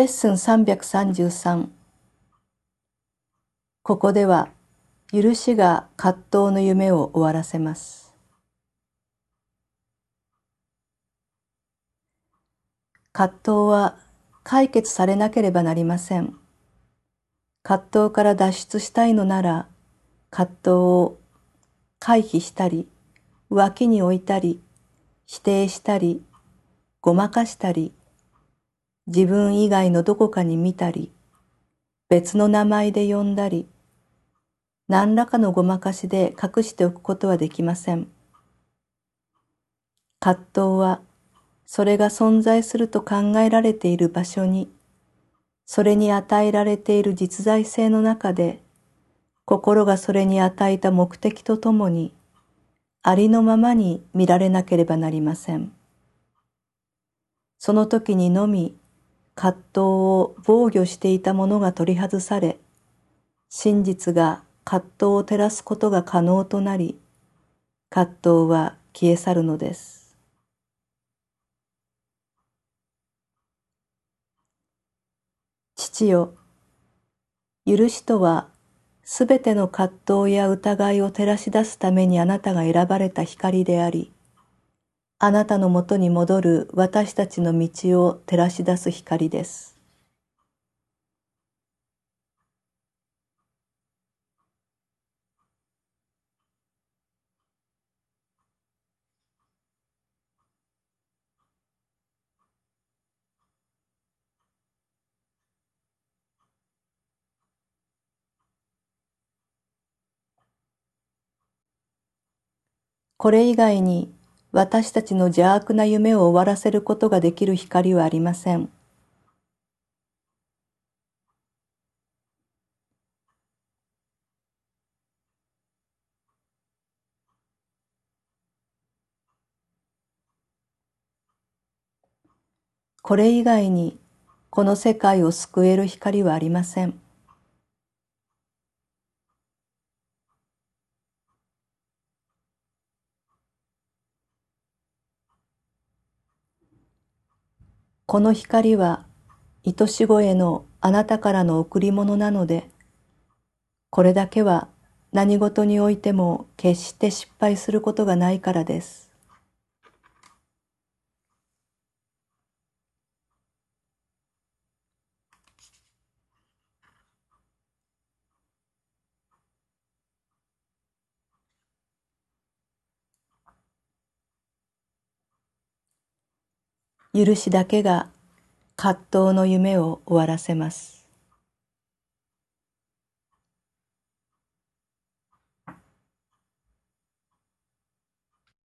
[0.00, 1.68] レッスン333
[3.82, 4.48] ここでは
[5.12, 8.14] 許しが葛藤の夢を終わらせます。
[13.12, 13.98] 葛藤は
[14.42, 16.34] 解決されなければなりません。
[17.62, 19.68] 葛藤から脱出したいのなら
[20.30, 21.18] 葛藤を
[21.98, 22.88] 回避したり
[23.50, 24.62] 脇に置いたり
[25.26, 26.22] 否定したり
[27.02, 27.92] ごまかしたり
[29.12, 31.10] 自分以外のどこかに見たり、
[32.08, 33.66] 別の名前で呼んだり、
[34.86, 38.06] 何らかのごまかしで隠しておくことはできません。
[40.20, 41.00] 葛藤は、
[41.66, 44.70] それが存在すると考えられている場所に、
[45.66, 48.62] それに与えられている実在性の中で、
[49.44, 52.14] 心がそれに与えた目的とともに、
[53.02, 55.72] ありのままに見られなければなりません。
[57.58, 58.76] その時にのみ
[59.40, 62.58] 葛藤を防御していたものが取り外され、
[63.48, 67.00] 真実が葛藤を照らすことが可能となり、
[67.88, 70.14] 葛藤は消え去るのです。
[75.76, 76.34] 父よ、
[77.64, 78.50] 許しとは、
[79.04, 84.12] すべての葛藤や疑いを照らし出すためにあなたが選ばれた光であり、
[85.22, 89.76] あなたのもとに戻る私たちの道を照らし出す光です。
[113.18, 114.12] これ以外に
[114.52, 118.68] 私たちの邪悪な夢を終わらせることができる光はありません。
[133.02, 133.98] これ以外に
[134.50, 137.00] この世界を救える光はありません。
[148.10, 149.06] この光は
[149.64, 152.68] 愛し子へのあなたからの贈り物なので、
[153.88, 154.66] これだけは
[155.12, 159.09] 何事においても決して失敗することがないからです。
[177.12, 178.08] 許しだけが
[178.76, 180.99] 葛藤の夢を終わらせます。